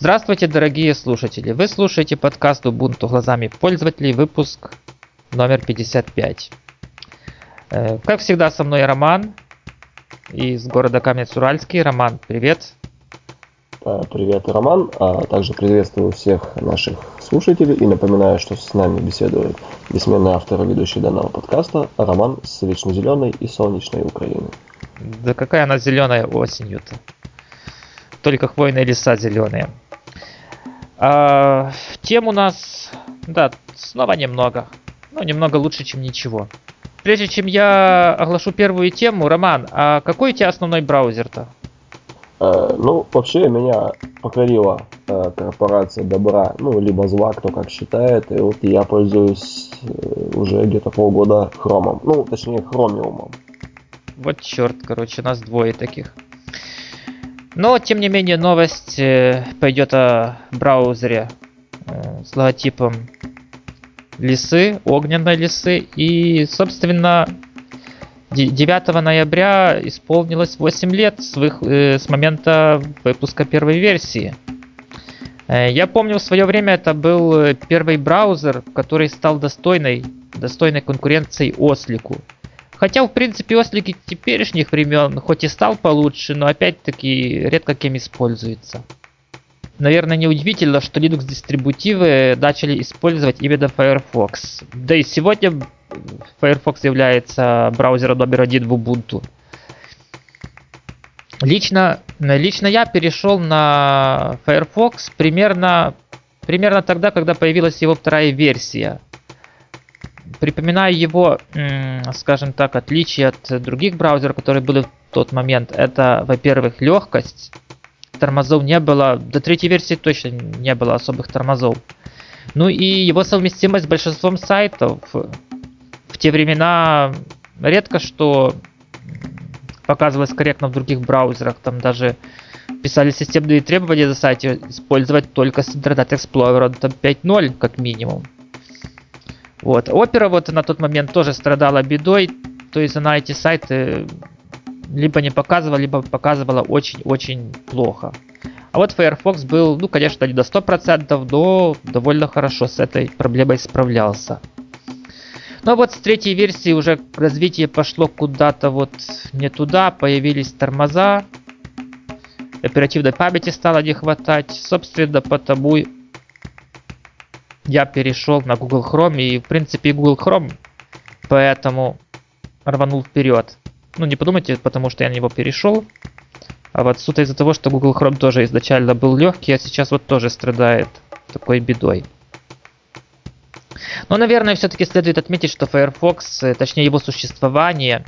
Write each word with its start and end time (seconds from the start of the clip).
Здравствуйте, 0.00 0.46
дорогие 0.46 0.94
слушатели! 0.94 1.50
Вы 1.50 1.66
слушаете 1.66 2.16
подкаст 2.16 2.64
Ubuntu 2.64 3.08
глазами 3.08 3.48
пользователей, 3.48 4.12
выпуск 4.12 4.70
номер 5.32 5.60
55. 5.66 6.52
Э, 7.70 7.98
как 8.04 8.20
всегда, 8.20 8.52
со 8.52 8.62
мной 8.62 8.84
Роман 8.84 9.34
из 10.30 10.68
города 10.68 11.00
Каменец-Уральский. 11.00 11.82
Роман, 11.82 12.20
привет! 12.24 12.74
Э, 13.84 14.02
привет, 14.08 14.46
Роман. 14.46 14.88
А 15.00 15.22
также 15.22 15.52
приветствую 15.52 16.12
всех 16.12 16.54
наших 16.60 16.96
слушателей 17.20 17.74
и 17.74 17.84
напоминаю, 17.84 18.38
что 18.38 18.54
с 18.54 18.74
нами 18.74 19.00
беседует 19.00 19.56
бессменный 19.90 20.30
автор 20.30 20.62
и 20.62 20.66
ведущий 20.66 21.00
данного 21.00 21.26
подкаста 21.26 21.88
Роман 21.96 22.38
с 22.44 22.62
вечно 22.62 22.92
зеленой 22.92 23.34
и 23.40 23.48
солнечной 23.48 24.02
Украины. 24.02 24.46
Да 25.24 25.34
какая 25.34 25.64
она 25.64 25.78
зеленая 25.78 26.24
осенью-то? 26.24 26.94
Только 28.22 28.46
хвойные 28.46 28.84
леса 28.84 29.16
зеленые. 29.16 29.68
А, 30.98 31.70
тем 32.02 32.26
у 32.26 32.32
нас, 32.32 32.90
да, 33.26 33.50
снова 33.74 34.12
немного. 34.12 34.66
Ну, 35.12 35.22
немного 35.22 35.56
лучше, 35.56 35.84
чем 35.84 36.02
ничего. 36.02 36.48
Прежде 37.02 37.28
чем 37.28 37.46
я 37.46 38.14
оглашу 38.14 38.52
первую 38.52 38.90
тему, 38.90 39.28
Роман, 39.28 39.68
а 39.70 40.00
какой 40.00 40.32
у 40.32 40.34
тебя 40.34 40.48
основной 40.48 40.80
браузер-то? 40.80 41.48
Э, 42.40 42.74
ну, 42.76 43.06
вообще 43.12 43.48
меня 43.48 43.92
покорила 44.22 44.86
э, 45.06 45.30
корпорация 45.36 46.04
добра, 46.04 46.54
ну, 46.58 46.78
либо 46.80 47.08
зла, 47.08 47.32
кто 47.32 47.48
как 47.48 47.70
считает. 47.70 48.30
И 48.30 48.36
вот 48.36 48.56
я 48.62 48.82
пользуюсь 48.82 49.70
э, 49.82 50.30
уже 50.34 50.64
где-то 50.64 50.90
полгода 50.90 51.50
хромом. 51.56 52.00
Ну, 52.02 52.24
точнее, 52.24 52.62
хромиумом. 52.62 53.30
Вот 54.16 54.40
черт, 54.40 54.76
короче, 54.84 55.22
нас 55.22 55.40
двое 55.40 55.72
таких. 55.72 56.12
Но, 57.58 57.76
тем 57.80 57.98
не 57.98 58.08
менее, 58.08 58.36
новость 58.36 59.00
э, 59.00 59.44
пойдет 59.60 59.92
о 59.92 60.38
браузере 60.52 61.28
э, 61.86 62.22
с 62.24 62.36
логотипом 62.36 62.94
лисы, 64.16 64.80
огненной 64.84 65.34
лисы. 65.34 65.78
И, 65.96 66.46
собственно, 66.46 67.26
9 68.30 69.02
ноября 69.02 69.76
исполнилось 69.82 70.56
8 70.56 70.94
лет 70.94 71.20
с, 71.20 71.36
их, 71.36 71.60
э, 71.62 71.98
с 71.98 72.08
момента 72.08 72.80
выпуска 73.02 73.44
первой 73.44 73.80
версии. 73.80 74.36
Я 75.48 75.88
помню, 75.88 76.18
в 76.18 76.22
свое 76.22 76.44
время 76.44 76.74
это 76.74 76.94
был 76.94 77.54
первый 77.68 77.96
браузер, 77.96 78.62
который 78.72 79.08
стал 79.08 79.40
достойной, 79.40 80.04
достойной 80.34 80.82
конкуренцией 80.82 81.54
Ослику. 81.58 82.18
Хотя, 82.78 83.04
в 83.04 83.08
принципе, 83.08 83.56
ослики 83.56 83.96
теперешних 84.06 84.70
времен, 84.70 85.20
хоть 85.20 85.42
и 85.42 85.48
стал 85.48 85.76
получше, 85.76 86.36
но 86.36 86.46
опять-таки 86.46 87.40
редко 87.40 87.74
кем 87.74 87.96
используется. 87.96 88.84
Наверное, 89.80 90.16
неудивительно, 90.16 90.80
что 90.80 91.00
Linux-дистрибутивы 91.00 92.36
начали 92.36 92.80
использовать 92.80 93.40
именно 93.40 93.68
Firefox. 93.68 94.62
Да 94.72 94.94
и 94.94 95.02
сегодня 95.02 95.60
Firefox 96.40 96.84
является 96.84 97.72
браузером 97.76 98.18
номер 98.18 98.42
один 98.42 98.68
в 98.68 98.74
Ubuntu. 98.74 99.24
Лично, 101.42 102.00
лично 102.20 102.68
я 102.68 102.86
перешел 102.86 103.40
на 103.40 104.38
Firefox 104.44 105.10
примерно, 105.16 105.94
примерно 106.46 106.82
тогда, 106.82 107.10
когда 107.10 107.34
появилась 107.34 107.82
его 107.82 107.94
вторая 107.94 108.30
версия. 108.30 109.00
Припоминаю 110.40 110.96
его, 110.96 111.38
скажем 112.14 112.52
так, 112.52 112.76
отличие 112.76 113.28
от 113.28 113.62
других 113.62 113.96
браузеров, 113.96 114.36
которые 114.36 114.62
были 114.62 114.82
в 114.82 114.88
тот 115.10 115.32
момент. 115.32 115.72
Это, 115.72 116.24
во-первых, 116.26 116.80
легкость. 116.80 117.52
Тормозов 118.18 118.62
не 118.62 118.80
было. 118.80 119.16
До 119.16 119.40
третьей 119.40 119.68
версии 119.68 119.94
точно 119.94 120.28
не 120.28 120.74
было 120.74 120.94
особых 120.94 121.28
тормозов. 121.28 121.78
Ну 122.54 122.68
и 122.68 122.84
его 122.84 123.24
совместимость 123.24 123.84
с 123.84 123.88
большинством 123.88 124.36
сайтов. 124.36 125.00
В 125.12 126.18
те 126.18 126.30
времена 126.30 127.14
редко 127.60 127.98
что 127.98 128.54
показывалось 129.86 130.34
корректно 130.34 130.68
в 130.68 130.72
других 130.72 131.00
браузерах. 131.00 131.56
Там 131.62 131.80
даже 131.80 132.16
писали 132.82 133.10
системные 133.10 133.60
требования 133.60 134.08
за 134.08 134.14
сайте 134.14 134.60
использовать 134.68 135.32
только 135.32 135.62
Internet 135.62 136.10
Explorer 136.10 136.70
5.0 136.70 137.54
как 137.58 137.78
минимум. 137.78 138.24
Вот. 139.62 139.88
Опера 139.88 140.28
вот 140.28 140.48
на 140.48 140.62
тот 140.62 140.80
момент 140.80 141.12
тоже 141.12 141.32
страдала 141.32 141.82
бедой, 141.82 142.30
то 142.72 142.80
есть 142.80 142.96
она 142.96 143.18
эти 143.18 143.32
сайты 143.32 144.06
либо 144.92 145.20
не 145.20 145.30
показывала, 145.30 145.78
либо 145.78 146.02
показывала 146.02 146.62
очень-очень 146.62 147.52
плохо. 147.66 148.12
А 148.72 148.78
вот 148.78 148.92
Firefox 148.92 149.44
был, 149.44 149.76
ну, 149.76 149.88
конечно, 149.88 150.24
не 150.24 150.32
до 150.32 150.42
100%, 150.42 151.28
но 151.30 151.76
довольно 151.82 152.28
хорошо 152.28 152.66
с 152.66 152.78
этой 152.78 153.10
проблемой 153.10 153.58
справлялся. 153.58 154.40
Но 155.64 155.74
вот 155.74 155.92
с 155.92 155.96
третьей 155.96 156.34
версии 156.34 156.72
уже 156.72 156.98
развитие 157.16 157.68
пошло 157.68 158.06
куда-то 158.06 158.70
вот 158.70 158.92
не 159.32 159.50
туда, 159.50 159.90
появились 159.90 160.52
тормоза, 160.52 161.24
оперативной 162.62 163.12
памяти 163.12 163.50
стало 163.50 163.82
не 163.82 163.92
хватать, 163.92 164.50
собственно, 164.50 165.20
потому 165.20 165.78
я 167.68 167.84
перешел 167.84 168.40
на 168.40 168.56
Google 168.56 168.84
Chrome 168.84 169.20
и 169.20 169.38
в 169.38 169.44
принципе 169.44 169.92
Google 169.92 170.16
Chrome 170.16 170.52
поэтому 171.28 171.98
рванул 172.64 173.04
вперед. 173.04 173.56
Ну 173.96 174.06
не 174.06 174.16
подумайте, 174.16 174.56
потому 174.56 174.90
что 174.90 175.04
я 175.04 175.10
на 175.10 175.14
него 175.14 175.28
перешел. 175.28 175.84
А 176.72 176.82
вот 176.82 176.98
суто 176.98 177.22
из-за 177.22 177.34
того, 177.34 177.52
что 177.52 177.70
Google 177.70 177.94
Chrome 177.94 178.16
тоже 178.16 178.44
изначально 178.44 178.94
был 178.94 179.16
легкий, 179.16 179.52
а 179.52 179.58
сейчас 179.58 179.90
вот 179.90 180.06
тоже 180.06 180.30
страдает 180.30 180.88
такой 181.32 181.60
бедой. 181.60 182.04
Но, 184.08 184.16
наверное, 184.16 184.54
все-таки 184.54 184.84
следует 184.84 185.18
отметить, 185.18 185.50
что 185.50 185.66
Firefox, 185.66 186.42
э, 186.42 186.54
точнее 186.54 186.84
его 186.84 186.98
существование 186.98 188.04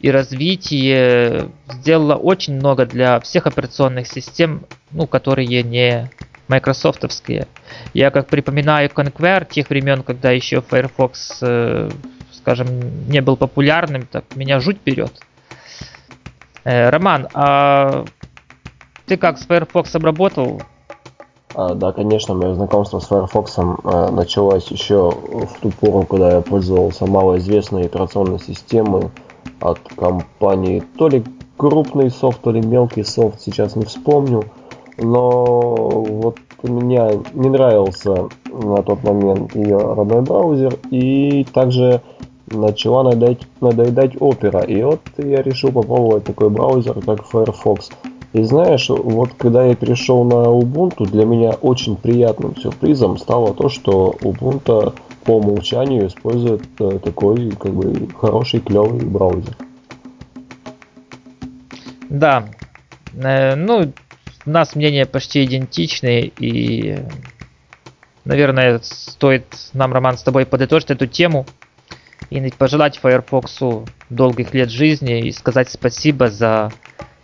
и 0.00 0.10
развитие 0.10 1.50
сделало 1.68 2.14
очень 2.14 2.54
много 2.54 2.86
для 2.86 3.20
всех 3.20 3.46
операционных 3.46 4.06
систем, 4.06 4.66
ну, 4.90 5.06
которые 5.06 5.62
не 5.62 6.10
майкрософтовские. 6.48 7.46
Я 7.92 8.10
как 8.10 8.28
припоминаю 8.28 8.88
Conquer 8.90 9.46
тех 9.48 9.70
времен, 9.70 10.02
когда 10.02 10.30
еще 10.30 10.60
Firefox, 10.60 11.38
э, 11.42 11.90
скажем, 12.32 12.68
не 13.08 13.20
был 13.20 13.36
популярным, 13.36 14.06
так 14.10 14.24
меня 14.36 14.60
жуть 14.60 14.78
берет. 14.84 15.20
Э, 16.64 16.90
Роман, 16.90 17.28
а 17.34 18.04
ты 19.06 19.16
как 19.16 19.38
с 19.38 19.46
Firefox 19.46 19.94
обработал? 19.94 20.62
А, 21.54 21.74
да, 21.74 21.92
конечно, 21.92 22.34
мое 22.34 22.54
знакомство 22.54 22.98
с 22.98 23.06
Firefox 23.06 23.58
э, 23.58 24.10
началось 24.10 24.66
еще 24.68 25.10
в 25.10 25.60
ту 25.60 25.70
пору, 25.70 26.04
когда 26.04 26.32
я 26.32 26.40
пользовался 26.40 27.06
малоизвестной 27.06 27.86
операционной 27.86 28.40
системой 28.40 29.10
от 29.60 29.78
компании 29.96 30.82
то 30.98 31.08
ли 31.08 31.24
крупный 31.56 32.10
софт, 32.10 32.40
то 32.42 32.50
ли 32.50 32.60
мелкий 32.60 33.04
софт, 33.04 33.40
сейчас 33.40 33.76
не 33.76 33.84
вспомню 33.84 34.44
но 34.98 35.44
вот 35.44 36.38
мне 36.62 37.20
не 37.34 37.48
нравился 37.48 38.28
на 38.50 38.82
тот 38.82 39.02
момент 39.02 39.54
ее 39.54 39.78
родной 39.78 40.22
браузер, 40.22 40.78
и 40.90 41.46
также 41.52 42.00
начала 42.46 43.02
надоедать, 43.02 43.46
надоедать 43.60 44.20
опера. 44.20 44.60
И 44.60 44.82
вот 44.82 45.00
я 45.18 45.42
решил 45.42 45.72
попробовать 45.72 46.24
такой 46.24 46.50
браузер, 46.50 47.00
как 47.04 47.26
Firefox. 47.26 47.90
И 48.32 48.42
знаешь, 48.42 48.88
вот 48.88 49.30
когда 49.38 49.64
я 49.64 49.76
перешел 49.76 50.24
на 50.24 50.46
Ubuntu, 50.46 51.06
для 51.06 51.24
меня 51.24 51.50
очень 51.50 51.96
приятным 51.96 52.56
сюрпризом 52.56 53.16
стало 53.18 53.54
то, 53.54 53.68
что 53.68 54.14
Ubuntu 54.20 54.92
по 55.24 55.36
умолчанию 55.36 56.08
использует 56.08 56.62
э, 56.80 56.98
такой 56.98 57.50
как 57.52 57.72
бы 57.72 58.08
хороший, 58.20 58.60
клевый 58.60 59.04
браузер. 59.04 59.56
Да. 62.10 62.44
Э, 63.14 63.54
ну, 63.54 63.92
у 64.46 64.50
нас 64.50 64.74
мнения 64.74 65.06
почти 65.06 65.44
идентичны, 65.44 66.32
и, 66.38 66.98
наверное, 68.24 68.80
стоит 68.82 69.46
нам, 69.72 69.92
Роман, 69.92 70.18
с 70.18 70.22
тобой 70.22 70.46
подытожить 70.46 70.90
эту 70.90 71.06
тему 71.06 71.46
и 72.30 72.50
пожелать 72.50 72.98
Firefox 72.98 73.60
долгих 74.10 74.54
лет 74.54 74.70
жизни 74.70 75.26
и 75.26 75.32
сказать 75.32 75.70
спасибо 75.70 76.28
за 76.28 76.72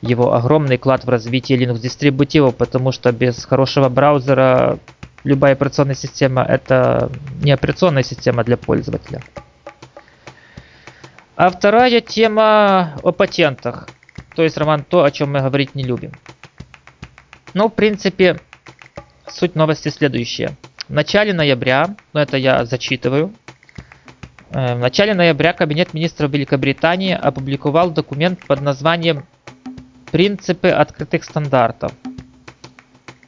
его 0.02 0.34
огромный 0.34 0.78
вклад 0.78 1.04
в 1.04 1.08
развитие 1.08 1.58
Linux 1.58 1.78
дистрибутивов, 1.78 2.56
потому 2.56 2.92
что 2.92 3.12
без 3.12 3.44
хорошего 3.44 3.88
браузера 3.88 4.78
любая 5.24 5.52
операционная 5.52 5.94
система 5.94 6.42
это 6.42 7.10
не 7.42 7.52
операционная 7.52 8.02
система 8.02 8.44
для 8.44 8.56
пользователя. 8.56 9.22
А 11.36 11.50
вторая 11.50 12.00
тема 12.00 12.98
о 13.02 13.12
патентах. 13.12 13.88
То 14.34 14.42
есть, 14.42 14.56
Роман, 14.56 14.84
то, 14.84 15.04
о 15.04 15.10
чем 15.10 15.32
мы 15.32 15.40
говорить 15.40 15.74
не 15.74 15.84
любим. 15.84 16.12
Ну, 17.52 17.68
в 17.68 17.74
принципе, 17.74 18.38
суть 19.26 19.56
новости 19.56 19.88
следующая. 19.88 20.56
В 20.88 20.92
начале 20.92 21.32
ноября, 21.32 21.96
ну 22.12 22.20
это 22.20 22.36
я 22.36 22.64
зачитываю, 22.64 23.32
э, 24.52 24.74
в 24.74 24.78
начале 24.78 25.14
ноября 25.14 25.52
Кабинет 25.52 25.92
министров 25.92 26.30
Великобритании 26.30 27.12
опубликовал 27.12 27.90
документ 27.90 28.46
под 28.46 28.60
названием 28.60 29.24
«Принципы 30.12 30.68
открытых 30.68 31.24
стандартов». 31.24 31.92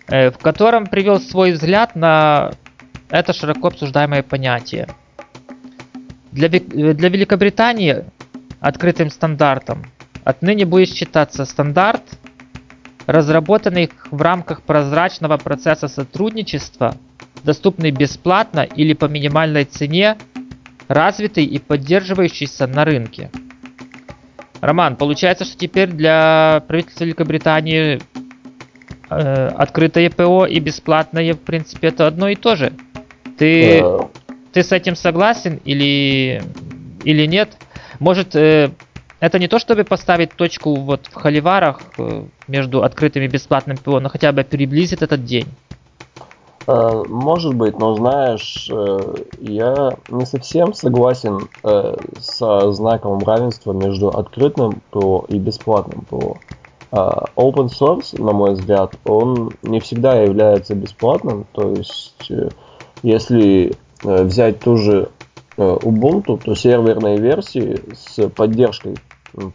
э, 0.07 0.31
в 0.31 0.39
котором 0.39 0.87
привел 0.87 1.21
свой 1.21 1.53
взгляд 1.53 1.97
на 1.97 2.53
это 3.11 3.33
широко 3.33 3.69
обсуждаемое 3.69 4.23
понятие. 4.23 4.89
Для, 6.31 6.49
для 6.49 7.09
Великобритании 7.09 8.05
открытым 8.61 9.11
стандартом 9.11 9.85
отныне 10.25 10.65
будет 10.65 10.89
считаться 10.91 11.45
стандарт, 11.45 12.03
разработанный 13.07 13.91
в 14.11 14.21
рамках 14.23 14.63
прозрачного 14.63 15.37
процесса 15.37 15.89
сотрудничества, 15.89 16.97
доступный 17.45 17.91
бесплатно 17.91 18.61
или 18.61 18.93
по 18.93 19.07
минимальной 19.07 19.65
цене, 19.65 20.17
развитый 20.89 21.45
и 21.45 21.59
поддерживающийся 21.59 22.67
на 22.67 22.85
рынке. 22.85 23.31
Роман, 24.61 24.97
получается, 24.97 25.45
что 25.45 25.57
теперь 25.59 25.89
для 25.89 26.63
правительства 26.69 27.05
Великобритании 27.05 28.01
э, 29.11 29.47
открытое 29.49 30.09
ПО 30.09 30.47
и 30.47 30.61
бесплатное, 30.61 31.35
в 31.35 31.41
принципе, 31.41 31.89
это 31.89 32.07
одно 32.07 32.29
и 32.29 32.37
то 32.37 32.55
же. 32.55 32.73
Ты, 33.39 33.83
ты 34.53 34.63
с 34.63 34.71
этим 34.71 34.95
согласен 34.95 35.61
или, 35.65 36.43
или 37.03 37.27
нет? 37.27 37.57
Может, 37.99 38.37
э, 38.37 38.71
это 39.23 39.39
не 39.39 39.47
то, 39.47 39.61
чтобы 39.61 39.85
поставить 39.85 40.33
точку 40.33 40.75
вот 40.75 41.07
в 41.07 41.15
холиварах 41.15 41.81
э, 41.97 42.25
между 42.49 42.83
открытым 42.83 43.23
и 43.23 43.29
бесплатным 43.29 43.77
ПО, 43.77 44.01
но 44.01 44.09
хотя 44.09 44.33
бы 44.33 44.43
приблизит 44.43 45.01
этот 45.01 45.25
день? 45.25 45.47
Э, 46.67 47.05
может 47.09 47.55
быть, 47.55 47.79
но 47.79 47.95
знаешь, 47.95 48.69
э, 48.69 48.99
я 49.39 49.93
не 50.09 50.27
совсем 50.27 50.75
согласен 50.75 51.49
со 52.19 52.73
знаковым 52.73 53.21
равенства 53.21 53.73
между 53.73 54.09
открытым 54.09 54.83
ПО 54.91 55.25
и 55.29 55.39
бесплатным 55.39 56.05
ПО. 56.05 56.39
Open 56.91 57.69
source, 57.69 58.21
на 58.21 58.33
мой 58.33 58.55
взгляд, 58.55 58.97
он 59.05 59.53
не 59.63 59.79
всегда 59.79 60.21
является 60.21 60.75
бесплатным. 60.75 61.47
То 61.53 61.71
есть, 61.71 62.31
если 63.05 63.73
взять 64.03 64.59
ту 64.59 64.77
же 64.77 65.09
Ubuntu, 65.57 66.39
то 66.45 66.55
серверные 66.55 67.19
версии 67.19 67.81
с 67.95 68.29
поддержкой 68.29 68.97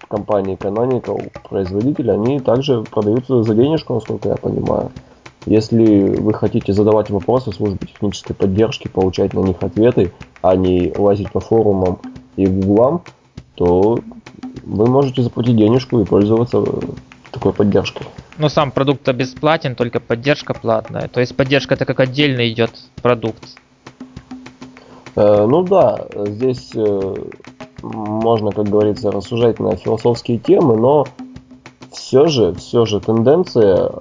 компании 0.07 0.57
Canonical, 0.57 1.31
производителя, 1.47 2.13
они 2.13 2.39
также 2.39 2.83
продаются 2.83 3.43
за 3.43 3.53
денежку, 3.53 3.95
насколько 3.95 4.29
я 4.29 4.35
понимаю. 4.35 4.91
Если 5.45 6.09
вы 6.09 6.33
хотите 6.33 6.73
задавать 6.73 7.09
вопросы 7.09 7.51
службе 7.51 7.87
технической 7.87 8.35
поддержки, 8.35 8.89
получать 8.89 9.33
на 9.33 9.39
них 9.39 9.55
ответы, 9.61 10.11
а 10.41 10.55
не 10.55 10.91
лазить 10.97 11.31
по 11.31 11.39
форумам 11.39 11.99
и 12.35 12.45
гуглам, 12.45 13.01
то 13.55 13.99
вы 14.63 14.87
можете 14.87 15.21
заплатить 15.21 15.55
денежку 15.55 16.01
и 16.01 16.05
пользоваться 16.05 16.63
такой 17.31 17.53
поддержкой. 17.53 18.05
Но 18.37 18.49
сам 18.49 18.71
продукт 18.71 19.07
бесплатен, 19.13 19.75
только 19.75 19.99
поддержка 19.99 20.53
платная. 20.53 21.07
То 21.07 21.21
есть 21.21 21.35
поддержка 21.35 21.75
это 21.75 21.85
как 21.85 21.99
отдельно 21.99 22.47
идет 22.49 22.71
продукт. 23.01 23.43
Э, 25.15 25.47
ну 25.47 25.63
да, 25.63 26.07
здесь 26.13 26.71
э, 26.75 27.15
можно, 27.81 28.51
как 28.51 28.67
говорится, 28.69 29.11
рассуждать 29.11 29.59
на 29.59 29.75
философские 29.75 30.39
темы, 30.39 30.77
но 30.77 31.05
все 31.91 32.27
же, 32.27 32.53
все 32.53 32.85
же 32.85 32.99
тенденция 32.99 33.91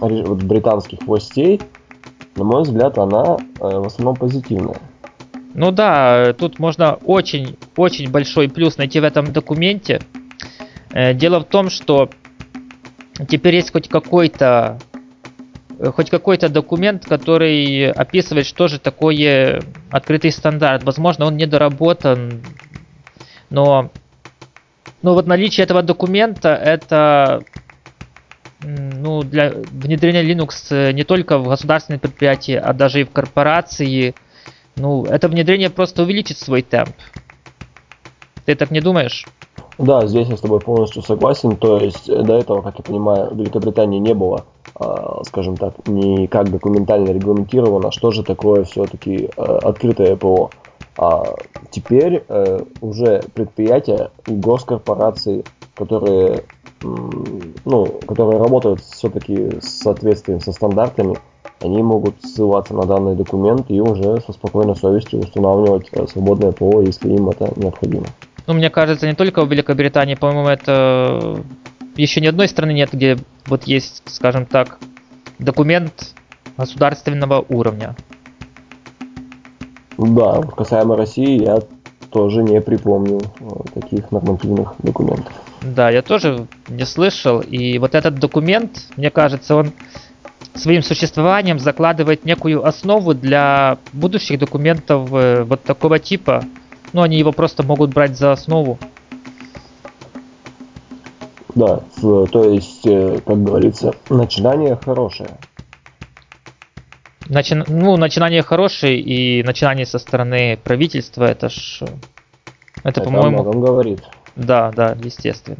британских 0.00 1.02
властей, 1.02 1.60
на 2.36 2.44
мой 2.44 2.62
взгляд, 2.62 2.98
она 2.98 3.38
э, 3.38 3.78
в 3.78 3.86
основном 3.86 4.16
позитивная. 4.16 4.76
Ну 5.54 5.70
да, 5.70 6.34
тут 6.34 6.58
можно 6.58 6.98
очень, 7.04 7.56
очень 7.76 8.10
большой 8.10 8.48
плюс 8.48 8.76
найти 8.76 9.00
в 9.00 9.04
этом 9.04 9.32
документе. 9.32 10.02
Э, 10.92 11.14
дело 11.14 11.40
в 11.40 11.44
том, 11.44 11.70
что 11.70 12.10
теперь 13.28 13.54
есть 13.54 13.72
хоть 13.72 13.88
какой-то 13.88 14.78
э, 15.78 15.90
хоть 15.92 16.10
какой-то 16.10 16.50
документ, 16.50 17.06
который 17.06 17.90
описывает, 17.90 18.44
что 18.44 18.68
же 18.68 18.78
такое 18.78 19.62
открытый 19.90 20.30
стандарт. 20.30 20.84
Возможно, 20.84 21.24
он 21.24 21.36
недоработан, 21.36 22.42
но 23.50 23.90
ну 25.02 25.14
вот 25.14 25.26
наличие 25.26 25.64
этого 25.64 25.82
документа 25.82 26.54
это 26.54 27.42
ну, 28.62 29.22
для 29.22 29.50
внедрения 29.50 30.24
Linux 30.24 30.50
э, 30.70 30.92
не 30.92 31.04
только 31.04 31.38
в 31.38 31.48
государственные 31.48 32.00
предприятия, 32.00 32.58
а 32.58 32.72
даже 32.72 33.02
и 33.02 33.04
в 33.04 33.10
корпорации, 33.10 34.14
ну, 34.76 35.04
это 35.04 35.28
внедрение 35.28 35.70
просто 35.70 36.02
увеличит 36.02 36.38
свой 36.38 36.62
темп. 36.62 36.94
Ты 38.44 38.54
так 38.54 38.70
не 38.70 38.80
думаешь? 38.80 39.26
Да, 39.78 40.06
здесь 40.06 40.28
я 40.28 40.36
с 40.36 40.40
тобой 40.40 40.60
полностью 40.60 41.02
согласен. 41.02 41.56
То 41.56 41.78
есть 41.78 42.08
э, 42.08 42.22
до 42.22 42.34
этого, 42.34 42.62
как 42.62 42.78
я 42.78 42.84
понимаю, 42.84 43.34
в 43.34 43.38
Великобритании 43.38 43.98
не 43.98 44.14
было, 44.14 44.46
а, 44.74 45.22
скажем 45.24 45.56
так, 45.56 45.74
никак 45.86 46.50
документально 46.50 47.10
регламентировано, 47.10 47.92
что 47.92 48.10
же 48.10 48.22
такое 48.22 48.64
все-таки 48.64 49.28
э, 49.36 49.42
открытое 49.42 50.16
ПО. 50.16 50.50
А 50.98 51.34
теперь 51.70 52.24
э, 52.28 52.60
уже 52.80 53.22
предприятия 53.34 54.10
и 54.26 54.32
госкорпорации, 54.32 55.44
которые, 55.74 56.44
ну, 56.82 57.86
которые 58.06 58.38
работают 58.38 58.80
все-таки 58.80 59.60
с 59.60 59.80
соответствием 59.80 60.40
со 60.40 60.52
стандартами, 60.52 61.18
они 61.60 61.82
могут 61.82 62.22
ссылаться 62.22 62.74
на 62.74 62.84
данный 62.86 63.14
документ 63.14 63.66
и 63.70 63.80
уже 63.80 64.20
со 64.20 64.32
спокойной 64.32 64.76
совестью 64.76 65.20
устанавливать 65.20 65.88
э, 65.92 66.06
свободное 66.06 66.52
ПО, 66.52 66.80
если 66.80 67.12
им 67.12 67.28
это 67.28 67.52
необходимо. 67.56 68.06
Ну, 68.46 68.54
мне 68.54 68.70
кажется, 68.70 69.06
не 69.06 69.14
только 69.14 69.44
в 69.44 69.50
Великобритании, 69.50 70.14
по-моему, 70.14 70.48
это 70.48 71.42
еще 71.96 72.20
ни 72.20 72.26
одной 72.26 72.48
страны 72.48 72.72
нет, 72.72 72.90
где 72.92 73.18
вот 73.46 73.64
есть, 73.64 74.02
скажем 74.06 74.46
так, 74.46 74.78
документ 75.38 76.14
государственного 76.56 77.44
уровня. 77.48 77.96
Да, 79.98 80.42
касаемо 80.42 80.96
России, 80.96 81.42
я 81.42 81.58
тоже 82.10 82.42
не 82.42 82.60
припомню 82.60 83.20
э, 83.20 83.80
таких 83.80 84.10
нормативных 84.10 84.74
документов. 84.78 85.32
Да, 85.62 85.90
я 85.90 86.02
тоже 86.02 86.46
не 86.68 86.84
слышал. 86.84 87.40
И 87.40 87.78
вот 87.78 87.94
этот 87.94 88.18
документ, 88.18 88.86
мне 88.96 89.10
кажется, 89.10 89.56
он 89.56 89.72
своим 90.54 90.82
существованием 90.82 91.58
закладывает 91.58 92.24
некую 92.24 92.66
основу 92.66 93.14
для 93.14 93.78
будущих 93.92 94.38
документов 94.38 95.12
э, 95.12 95.42
вот 95.44 95.62
такого 95.62 95.98
типа. 95.98 96.44
Ну, 96.92 97.02
они 97.02 97.18
его 97.18 97.32
просто 97.32 97.62
могут 97.62 97.92
брать 97.92 98.16
за 98.16 98.32
основу. 98.32 98.78
Да, 101.54 101.80
то 102.02 102.44
есть, 102.44 102.86
э, 102.86 103.18
как 103.26 103.42
говорится, 103.42 103.94
начинание 104.10 104.76
хорошее. 104.76 105.30
Начи... 107.28 107.54
Ну, 107.54 107.96
начинание 107.96 108.42
хорошее 108.42 109.00
и 109.00 109.42
начинание 109.42 109.86
со 109.86 109.98
стороны 109.98 110.58
правительства, 110.62 111.24
это 111.24 111.48
ж... 111.48 111.80
Это, 112.82 113.00
это 113.00 113.02
по-моему... 113.02 113.42
говорит. 113.42 114.02
Да, 114.36 114.70
да, 114.70 114.96
естественно. 115.02 115.58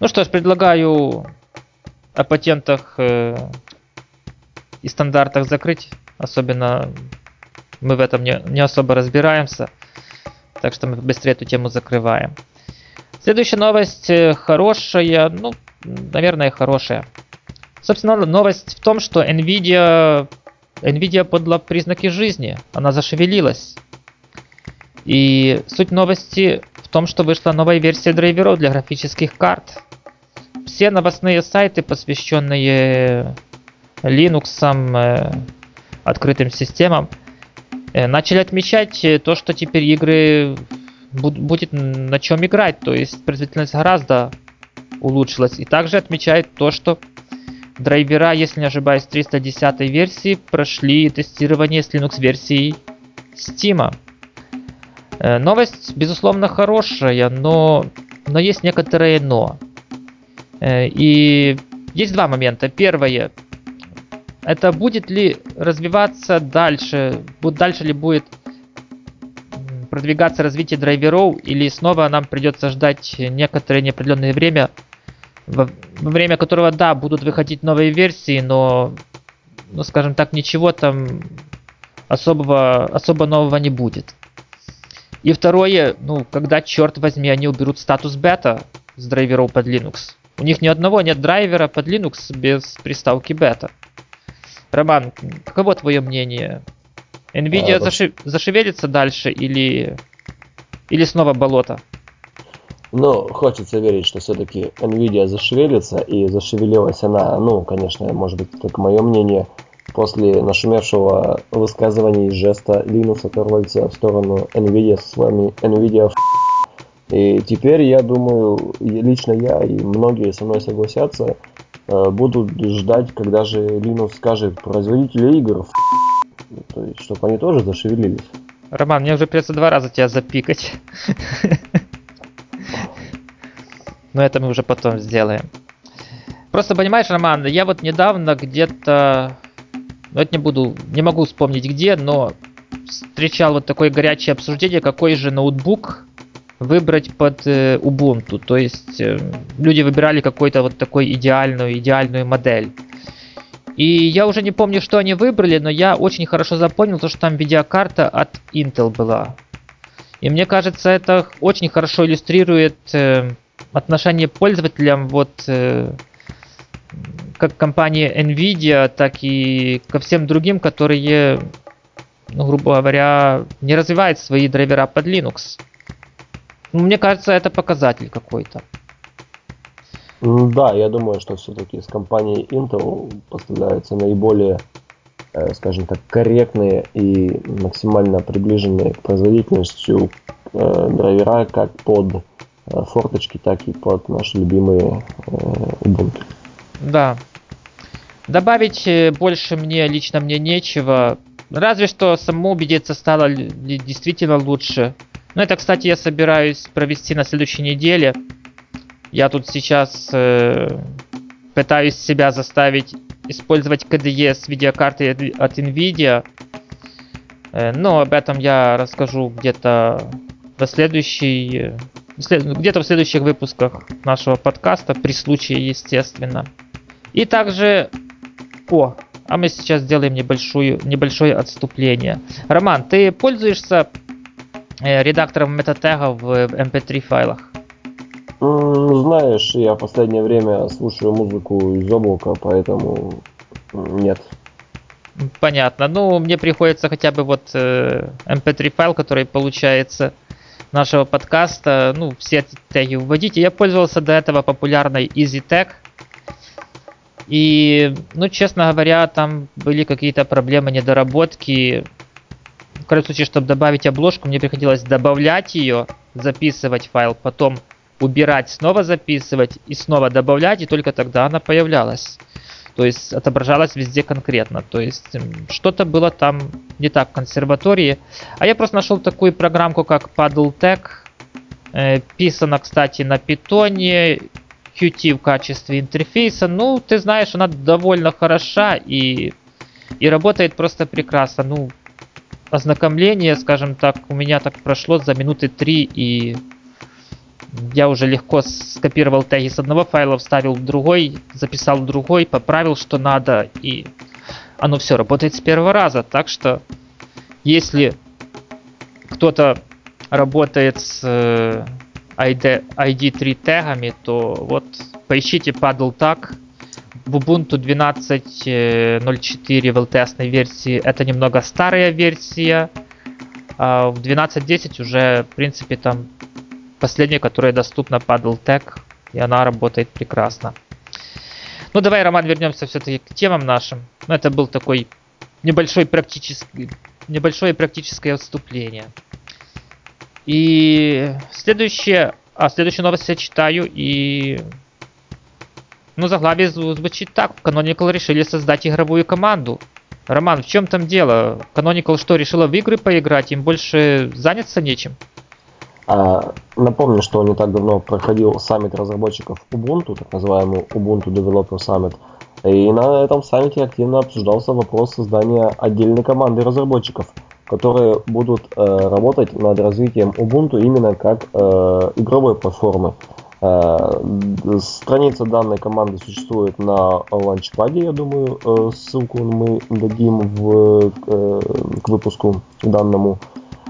Ну 0.00 0.08
что 0.08 0.24
ж, 0.24 0.28
предлагаю 0.28 1.26
о 2.14 2.24
патентах 2.24 2.94
э, 2.98 3.36
и 4.82 4.88
стандартах 4.88 5.46
закрыть. 5.46 5.88
Особенно 6.18 6.90
мы 7.80 7.96
в 7.96 8.00
этом 8.00 8.24
не, 8.24 8.42
не 8.46 8.60
особо 8.60 8.94
разбираемся. 8.94 9.70
Так 10.60 10.74
что 10.74 10.86
мы 10.86 10.96
быстрее 10.96 11.32
эту 11.32 11.44
тему 11.44 11.68
закрываем. 11.68 12.34
Следующая 13.22 13.56
новость 13.56 14.10
э, 14.10 14.34
хорошая, 14.34 15.28
ну, 15.28 15.52
наверное, 15.84 16.50
хорошая. 16.50 17.06
Собственно, 17.86 18.16
новость 18.16 18.76
в 18.76 18.80
том, 18.80 18.98
что 18.98 19.22
Nvidia, 19.22 20.28
Nvidia 20.82 21.22
подала 21.22 21.60
признаки 21.60 22.08
жизни. 22.08 22.58
Она 22.72 22.90
зашевелилась. 22.90 23.76
И 25.04 25.60
суть 25.68 25.92
новости 25.92 26.62
в 26.82 26.88
том, 26.88 27.06
что 27.06 27.22
вышла 27.22 27.52
новая 27.52 27.78
версия 27.78 28.12
драйверов 28.12 28.58
для 28.58 28.72
графических 28.72 29.36
карт. 29.36 29.84
Все 30.66 30.90
новостные 30.90 31.42
сайты, 31.42 31.82
посвященные 31.82 33.36
Linux, 34.02 34.96
э, 34.96 35.30
открытым 36.02 36.50
системам, 36.50 37.08
э, 37.92 38.08
начали 38.08 38.38
отмечать 38.38 39.00
то, 39.22 39.36
что 39.36 39.52
теперь 39.52 39.84
игры 39.84 40.56
будет 41.12 41.68
на 41.70 42.18
чем 42.18 42.44
играть, 42.44 42.80
то 42.80 42.92
есть 42.92 43.24
производительность 43.24 43.74
гораздо 43.74 44.32
улучшилась. 45.00 45.60
И 45.60 45.64
также 45.64 45.98
отмечает 45.98 46.52
то, 46.56 46.72
что 46.72 46.98
Драйвера, 47.78 48.32
если 48.32 48.60
не 48.60 48.66
ошибаюсь, 48.66 49.04
310 49.04 49.80
версии 49.80 50.34
прошли 50.50 51.10
тестирование 51.10 51.82
с 51.82 51.90
Linux 51.92 52.18
версией 52.18 52.74
Steam. 53.34 53.94
Э, 55.18 55.38
новость, 55.38 55.94
безусловно, 55.96 56.48
хорошая, 56.48 57.28
но, 57.28 57.84
но 58.26 58.38
есть 58.38 58.62
некоторые 58.62 59.20
но. 59.20 59.58
Э, 60.60 60.86
и 60.86 61.58
есть 61.92 62.12
два 62.12 62.28
момента. 62.28 62.68
Первое, 62.68 63.30
это 64.42 64.72
будет 64.72 65.10
ли 65.10 65.36
развиваться 65.56 66.40
дальше, 66.40 67.20
дальше 67.42 67.84
ли 67.84 67.92
будет 67.92 68.24
продвигаться 69.90 70.42
развитие 70.42 70.78
драйверов, 70.78 71.36
или 71.42 71.68
снова 71.68 72.08
нам 72.08 72.24
придется 72.24 72.70
ждать 72.70 73.16
некоторое 73.18 73.80
неопределенное 73.80 74.32
время 74.32 74.70
во, 75.46 75.68
время 76.00 76.36
которого, 76.36 76.70
да, 76.70 76.94
будут 76.94 77.22
выходить 77.22 77.62
новые 77.62 77.92
версии, 77.92 78.40
но, 78.40 78.94
ну, 79.70 79.82
скажем 79.82 80.14
так, 80.14 80.32
ничего 80.32 80.72
там 80.72 81.20
особого, 82.08 82.84
особо 82.86 83.26
нового 83.26 83.56
не 83.56 83.70
будет. 83.70 84.14
И 85.22 85.32
второе, 85.32 85.96
ну, 86.00 86.26
когда, 86.30 86.60
черт 86.60 86.98
возьми, 86.98 87.28
они 87.28 87.48
уберут 87.48 87.78
статус 87.78 88.16
бета 88.16 88.62
с 88.96 89.06
драйверов 89.06 89.52
под 89.52 89.66
Linux. 89.66 90.14
У 90.38 90.44
них 90.44 90.60
ни 90.60 90.68
одного 90.68 91.00
нет 91.00 91.20
драйвера 91.20 91.68
под 91.68 91.88
Linux 91.88 92.36
без 92.36 92.76
приставки 92.82 93.32
бета. 93.32 93.70
Роман, 94.70 95.12
каково 95.44 95.74
твое 95.74 96.00
мнение? 96.00 96.62
Nvidia 97.32 97.76
а, 97.76 97.80
заши... 97.80 98.12
зашевелится 98.24 98.88
дальше 98.88 99.30
или... 99.30 99.96
или 100.90 101.04
снова 101.04 101.32
болото? 101.32 101.80
Ну, 102.98 103.28
хочется 103.28 103.78
верить, 103.78 104.06
что 104.06 104.20
все-таки 104.20 104.72
Nvidia 104.78 105.26
зашевелится, 105.26 105.98
и 105.98 106.28
зашевелилась 106.28 107.02
она, 107.02 107.38
ну, 107.38 107.60
конечно, 107.60 108.10
может 108.14 108.38
быть, 108.38 108.58
только 108.58 108.80
мое 108.80 109.02
мнение, 109.02 109.46
после 109.92 110.42
нашумевшего 110.42 111.40
высказывания 111.50 112.28
и 112.28 112.30
жеста 112.30 112.82
Linux 112.86 113.28
Торвальца 113.28 113.86
в 113.88 113.92
сторону 113.92 114.48
Nvidia 114.54 114.98
с 114.98 115.14
вами 115.14 115.52
Nvidia 115.60 116.10
и 117.10 117.40
теперь 117.46 117.82
я 117.82 118.00
думаю, 118.02 118.74
лично 118.80 119.32
я 119.32 119.62
и 119.62 119.74
многие 119.74 120.32
со 120.32 120.44
мной 120.44 120.62
согласятся, 120.62 121.36
э, 121.86 122.10
будут 122.10 122.50
ждать, 122.58 123.12
когда 123.14 123.44
же 123.44 123.60
Linux 123.60 124.16
скажет 124.16 124.60
производители 124.60 125.36
игр, 125.36 125.66
то 126.74 126.84
есть, 126.84 127.00
чтобы 127.00 127.28
они 127.28 127.36
тоже 127.36 127.60
зашевелились. 127.60 128.24
Роман, 128.70 129.02
мне 129.02 129.14
уже 129.14 129.26
придется 129.26 129.52
два 129.52 129.70
раза 129.70 129.90
тебя 129.90 130.08
запикать. 130.08 130.72
Но 134.16 134.22
это 134.24 134.40
мы 134.40 134.48
уже 134.48 134.62
потом 134.62 134.98
сделаем. 134.98 135.42
Просто 136.50 136.74
понимаешь, 136.74 137.10
Роман, 137.10 137.44
я 137.44 137.66
вот 137.66 137.82
недавно 137.82 138.34
где-то, 138.34 139.36
ну 140.10 140.20
это 140.22 140.34
не 140.34 140.42
буду, 140.42 140.74
не 140.86 141.02
могу 141.02 141.26
вспомнить 141.26 141.66
где, 141.66 141.96
но 141.96 142.32
встречал 142.88 143.52
вот 143.52 143.66
такое 143.66 143.90
горячее 143.90 144.32
обсуждение, 144.32 144.80
какой 144.80 145.16
же 145.16 145.30
ноутбук 145.30 146.06
выбрать 146.60 147.14
под 147.14 147.46
э, 147.46 147.76
Ubuntu. 147.76 148.38
То 148.38 148.56
есть 148.56 148.98
э, 149.02 149.18
люди 149.58 149.82
выбирали 149.82 150.22
какую-то 150.22 150.62
вот 150.62 150.78
такую 150.78 151.12
идеальную, 151.12 151.76
идеальную 151.76 152.24
модель. 152.24 152.72
И 153.76 154.06
я 154.06 154.26
уже 154.26 154.40
не 154.40 154.50
помню, 154.50 154.80
что 154.80 154.96
они 154.96 155.12
выбрали, 155.12 155.58
но 155.58 155.68
я 155.68 155.94
очень 155.94 156.24
хорошо 156.24 156.56
запомнил 156.56 156.98
то, 156.98 157.10
что 157.10 157.18
там 157.18 157.36
видеокарта 157.36 158.08
от 158.08 158.40
Intel 158.54 158.88
была. 158.88 159.36
И 160.22 160.30
мне 160.30 160.46
кажется, 160.46 160.88
это 160.88 161.26
очень 161.42 161.68
хорошо 161.68 162.06
иллюстрирует 162.06 162.78
э, 162.94 163.32
отношение 163.76 164.26
пользователям 164.26 165.06
вот 165.08 165.44
э, 165.48 165.92
как 167.36 167.56
компании 167.58 168.10
Nvidia, 168.10 168.88
так 168.88 169.22
и 169.22 169.82
ко 169.90 169.98
всем 169.98 170.26
другим, 170.26 170.60
которые, 170.60 171.38
ну, 172.30 172.46
грубо 172.46 172.76
говоря, 172.76 173.44
не 173.60 173.76
развивают 173.76 174.18
свои 174.18 174.48
драйвера 174.48 174.86
под 174.86 175.06
Linux. 175.06 175.58
Ну, 176.72 176.84
мне 176.84 176.96
кажется, 176.96 177.32
это 177.32 177.50
показатель 177.50 178.08
какой-то. 178.08 178.62
Да, 180.22 180.72
я 180.72 180.88
думаю, 180.88 181.20
что 181.20 181.36
все-таки 181.36 181.82
с 181.82 181.86
компанией 181.86 182.46
Intel 182.46 183.12
поставляются 183.28 183.94
наиболее, 183.94 184.56
э, 185.34 185.52
скажем 185.52 185.84
так, 185.84 185.98
корректные 186.08 186.86
и 186.94 187.42
максимально 187.62 188.20
приближенные 188.20 188.94
к 188.94 189.02
производительности 189.02 189.92
э, 190.54 190.88
драйвера 190.92 191.44
как 191.44 191.72
под 191.82 192.24
форточки, 192.70 193.38
так 193.38 193.66
и 193.68 193.72
под 193.72 194.08
наши 194.08 194.38
любимые 194.38 195.04
Ubuntu. 195.26 196.22
Да. 196.80 197.16
Добавить 198.28 198.88
больше 199.18 199.56
мне, 199.56 199.86
лично 199.86 200.20
мне 200.20 200.38
нечего. 200.38 201.18
Разве 201.50 201.86
что 201.86 202.16
самому 202.16 202.50
убедиться 202.50 202.94
стало 202.94 203.30
действительно 203.32 204.36
лучше. 204.36 204.94
Ну, 205.34 205.42
это, 205.42 205.56
кстати, 205.56 205.86
я 205.86 205.96
собираюсь 205.96 206.66
провести 206.72 207.14
на 207.14 207.22
следующей 207.22 207.62
неделе. 207.62 208.14
Я 209.12 209.28
тут 209.28 209.46
сейчас 209.46 210.08
э, 210.12 210.66
пытаюсь 211.54 211.94
себя 211.94 212.32
заставить 212.32 212.94
использовать 213.28 213.84
KDE 213.84 214.34
с 214.34 214.48
видеокартой 214.48 215.12
от 215.30 215.58
NVIDIA. 215.58 216.24
Э, 217.52 217.72
но 217.72 218.00
об 218.00 218.12
этом 218.12 218.38
я 218.38 218.76
расскажу 218.76 219.28
где-то 219.28 220.10
в 220.58 220.66
следующей... 220.66 221.72
Где-то 222.16 222.80
в 222.80 222.86
следующих 222.86 223.22
выпусках 223.22 223.84
нашего 224.04 224.36
подкаста, 224.36 224.94
при 224.94 225.12
случае, 225.12 225.66
естественно. 225.66 226.46
И 227.12 227.24
также... 227.24 227.90
О, 228.70 228.94
а 229.28 229.36
мы 229.36 229.48
сейчас 229.48 229.82
сделаем 229.82 230.14
небольшую, 230.14 230.80
небольшое 230.84 231.34
отступление. 231.34 232.20
Роман, 232.48 232.84
ты 232.84 233.12
пользуешься 233.12 233.88
Э, 234.80 235.02
редактором 235.02 235.56
метатегов 235.56 236.20
в 236.20 236.32
mp3 236.32 237.00
файлах? 237.00 237.38
Знаешь, 238.38 239.54
я 239.54 239.74
в 239.74 239.78
последнее 239.78 240.22
время 240.22 240.68
слушаю 240.68 241.14
музыку 241.14 241.74
из 241.74 241.90
облака, 241.90 242.34
поэтому 242.38 243.22
нет. 243.72 244.20
Понятно. 245.40 245.88
Ну, 245.88 246.18
мне 246.18 246.36
приходится 246.36 246.90
хотя 246.90 247.10
бы 247.10 247.22
вот 247.22 247.40
э, 247.54 248.10
mp3 248.26 248.72
файл, 248.76 248.92
который 248.92 249.24
получается 249.24 250.12
нашего 250.72 251.04
подкаста, 251.04 251.94
ну, 251.96 252.12
все 252.18 252.44
теги 252.68 252.96
вводить. 252.96 253.36
Я 253.36 253.50
пользовался 253.50 254.00
до 254.00 254.12
этого 254.12 254.42
популярной 254.42 255.06
EasyTag. 255.06 255.68
И, 257.28 257.94
ну, 258.14 258.28
честно 258.28 258.70
говоря, 258.70 259.06
там 259.06 259.48
были 259.56 259.84
какие-то 259.84 260.24
проблемы, 260.24 260.70
недоработки 260.70 261.84
в 262.86 262.88
крайнем 262.88 263.06
случае, 263.06 263.24
чтобы 263.26 263.46
добавить 263.46 263.86
обложку, 263.86 264.28
мне 264.28 264.38
приходилось 264.38 264.82
добавлять 264.82 265.54
ее, 265.54 265.86
записывать 266.14 266.88
файл, 266.88 267.16
потом 267.20 267.58
убирать, 268.00 268.50
снова 268.50 268.84
записывать 268.84 269.58
и 269.66 269.74
снова 269.74 270.10
добавлять, 270.10 270.62
и 270.62 270.66
только 270.66 270.92
тогда 270.92 271.26
она 271.26 271.40
появлялась. 271.40 272.18
То 272.76 272.84
есть 272.84 273.12
отображалась 273.12 273.74
везде 273.74 274.02
конкретно. 274.02 274.62
То 274.62 274.80
есть 274.80 275.16
что-то 275.48 275.84
было 275.84 276.10
там 276.10 276.40
не 276.78 276.88
так 276.90 277.08
в 277.10 277.12
консерватории. 277.12 277.98
А 278.38 278.46
я 278.46 278.54
просто 278.54 278.76
нашел 278.76 278.98
такую 278.98 279.32
программку, 279.32 279.82
как 279.82 280.10
PaddleTech. 280.14 280.80
Э, 281.72 282.00
кстати, 282.60 283.02
на 283.02 283.18
питоне. 283.18 284.20
Qt 284.78 285.14
в 285.14 285.18
качестве 285.18 285.80
интерфейса. 285.80 286.48
Ну, 286.48 286.82
ты 286.86 286.98
знаешь, 286.98 287.34
она 287.34 287.48
довольно 287.48 288.12
хороша 288.12 288.74
и, 288.74 289.32
и 289.98 290.08
работает 290.08 290.54
просто 290.54 290.84
прекрасно. 290.84 291.44
Ну, 291.44 291.70
ознакомление, 292.50 293.36
скажем 293.36 293.74
так, 293.74 293.96
у 294.08 294.14
меня 294.14 294.38
так 294.40 294.54
прошло 294.54 294.98
за 294.98 295.14
минуты 295.14 295.48
три, 295.48 295.82
и 295.82 296.36
я 297.74 297.88
уже 297.88 298.06
легко 298.06 298.42
скопировал 298.42 299.22
теги 299.22 299.48
с 299.48 299.58
одного 299.58 299.84
файла, 299.84 300.18
вставил 300.18 300.54
в 300.54 300.64
другой, 300.64 301.18
записал 301.34 301.78
в 301.78 301.86
другой, 301.86 302.26
поправил, 302.26 302.76
что 302.76 302.98
надо, 302.98 303.50
и 303.62 303.86
оно 304.58 304.78
все 304.78 304.96
работает 304.96 305.34
с 305.34 305.40
первого 305.40 305.72
раза. 305.72 306.02
Так 306.02 306.28
что, 306.28 306.62
если 307.44 307.94
кто-то 309.08 309.58
работает 310.10 310.80
с 310.80 311.04
ID, 312.16 312.16
э, 312.16 312.62
ID3 312.76 313.34
тегами, 313.34 313.94
то 314.02 314.34
вот 314.34 314.64
поищите 315.06 315.50
Paddle 315.50 315.94
Tag, 315.96 316.34
в 317.06 317.16
Ubuntu 317.16 317.58
12.04 317.58 319.72
в 319.72 319.78
LTS 319.78 320.28
версии 320.28 320.80
это 320.82 321.04
немного 321.04 321.40
старая 321.40 321.90
версия. 321.90 322.70
А 323.58 323.90
в 323.90 324.00
12.10 324.00 324.82
уже, 324.82 325.24
в 325.30 325.34
принципе, 325.34 325.76
там 325.76 326.08
последняя, 326.78 327.18
которая 327.18 327.52
доступна 327.52 327.96
Paddle 327.96 328.38
и 329.12 329.18
она 329.18 329.44
работает 329.44 329.88
прекрасно. 329.88 330.54
Ну, 331.72 331.80
давай, 331.80 332.02
Роман, 332.02 332.26
вернемся 332.26 332.66
все-таки 332.66 332.98
к 332.98 333.14
темам 333.14 333.40
нашим. 333.40 333.84
Ну, 334.06 334.14
это 334.14 334.30
был 334.30 334.46
такой 334.46 334.86
небольшой 335.42 335.86
практический, 335.86 336.70
небольшое 337.08 337.54
практическое 337.54 338.14
отступление. 338.14 338.86
И 340.26 341.14
следующее... 341.30 342.14
А, 342.34 342.50
следующую 342.50 342.84
новость 342.84 343.08
я 343.08 343.16
читаю, 343.16 343.70
и 343.72 344.38
ну, 345.96 346.08
заглавие 346.08 346.50
звучит 346.50 347.14
так. 347.14 347.32
Canonical 347.42 347.90
решили 347.90 348.22
создать 348.22 348.66
игровую 348.66 349.06
команду. 349.06 349.58
Роман, 350.06 350.42
в 350.42 350.46
чем 350.46 350.66
там 350.66 350.86
дело? 350.86 351.40
Canonical 351.54 351.98
что, 351.98 352.16
решила 352.16 352.46
в 352.46 352.52
игры 352.52 352.76
поиграть? 352.76 353.32
Им 353.32 353.42
больше 353.42 354.12
заняться 354.14 354.60
нечем? 354.60 354.96
А, 355.86 356.32
напомню, 356.56 357.02
что 357.02 357.22
не 357.22 357.34
так 357.34 357.52
давно 357.52 357.78
проходил 357.78 358.38
саммит 358.40 358.74
разработчиков 358.74 359.38
Ubuntu, 359.52 359.96
так 359.96 360.12
называемый 360.12 360.60
Ubuntu 360.70 361.06
Developer 361.06 361.58
Summit. 361.58 361.94
И 362.44 362.72
на 362.72 363.04
этом 363.04 363.22
саммите 363.22 363.64
активно 363.64 364.00
обсуждался 364.00 364.52
вопрос 364.52 364.94
создания 364.94 365.50
отдельной 365.58 366.02
команды 366.02 366.42
разработчиков, 366.42 367.06
которые 367.44 367.96
будут 368.06 368.42
э, 368.56 368.64
работать 368.64 369.32
над 369.32 369.58
развитием 369.60 370.10
Ubuntu 370.10 370.60
именно 370.60 370.94
как 370.94 371.26
э, 371.32 371.90
игровой 371.96 372.34
платформы. 372.34 372.94
Э, 373.40 374.00
страница 374.60 375.24
данной 375.24 375.58
команды 375.58 375.98
существует 375.98 376.58
на 376.58 377.02
ланчпаде, 377.10 377.84
я 377.84 377.92
думаю, 377.92 378.38
э, 378.44 378.70
ссылку 378.74 379.18
мы 379.18 379.60
дадим 379.70 380.18
в, 380.18 380.92
э, 381.06 381.40
к 381.82 381.88
выпуску 381.88 382.40
данному. 382.62 383.18